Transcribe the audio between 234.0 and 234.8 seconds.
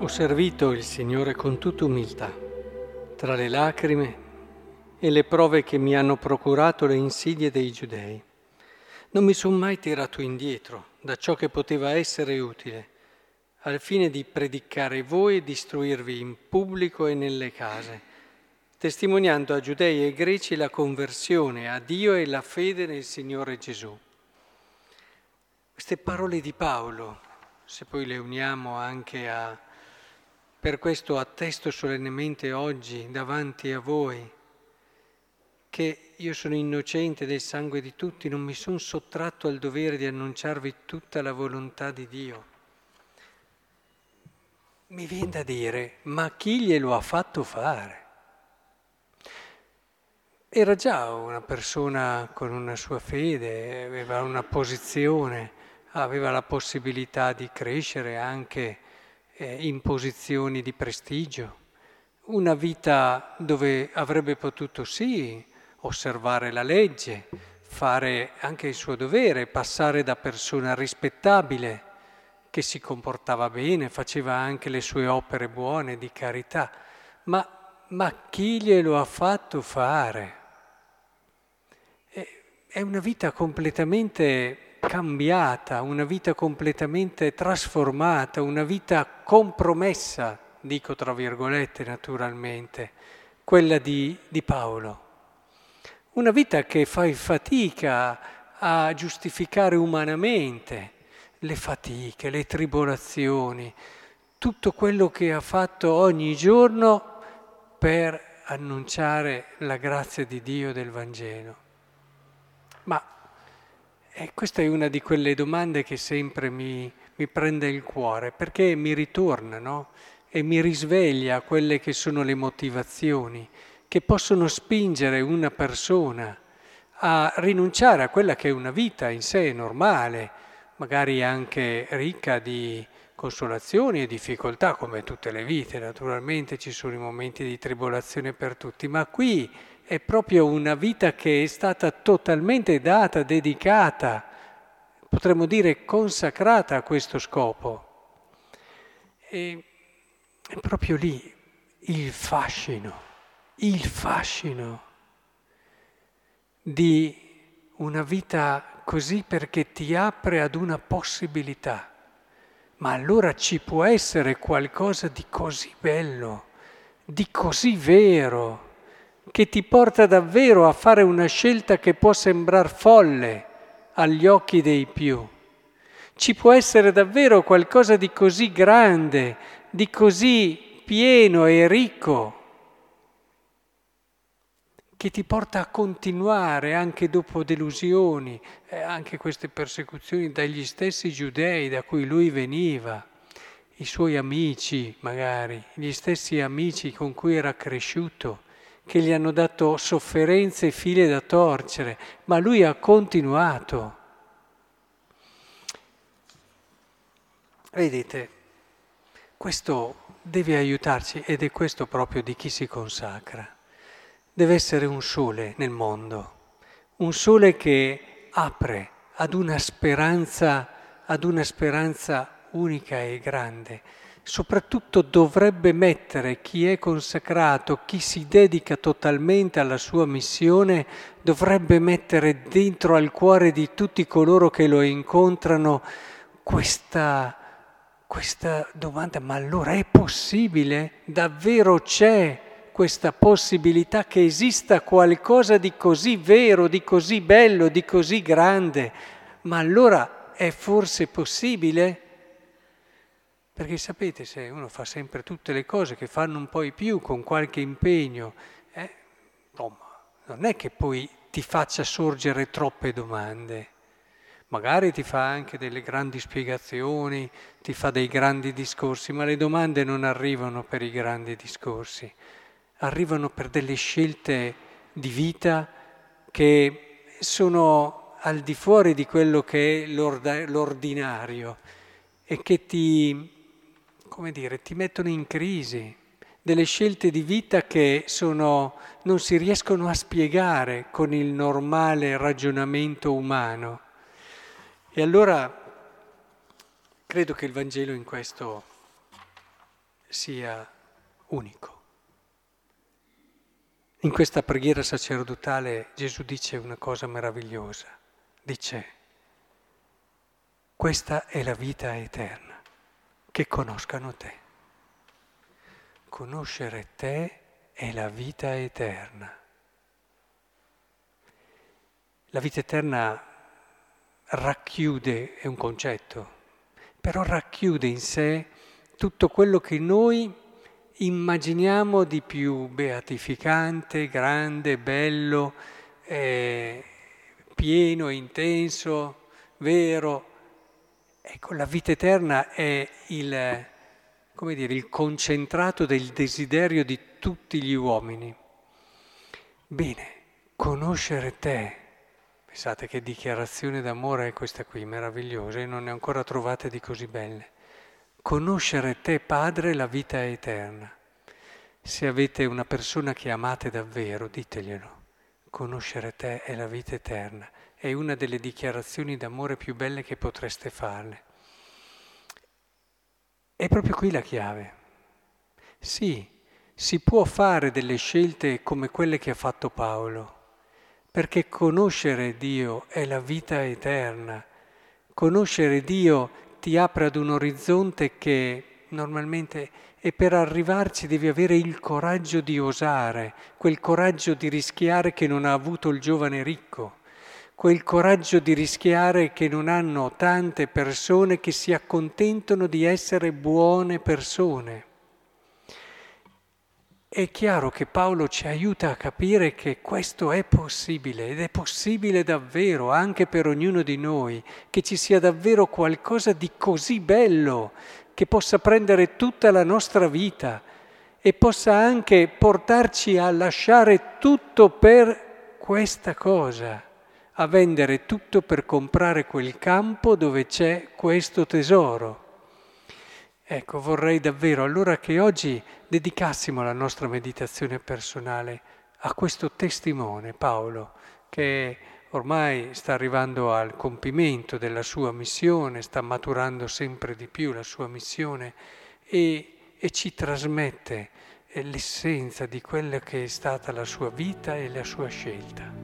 coloro che lo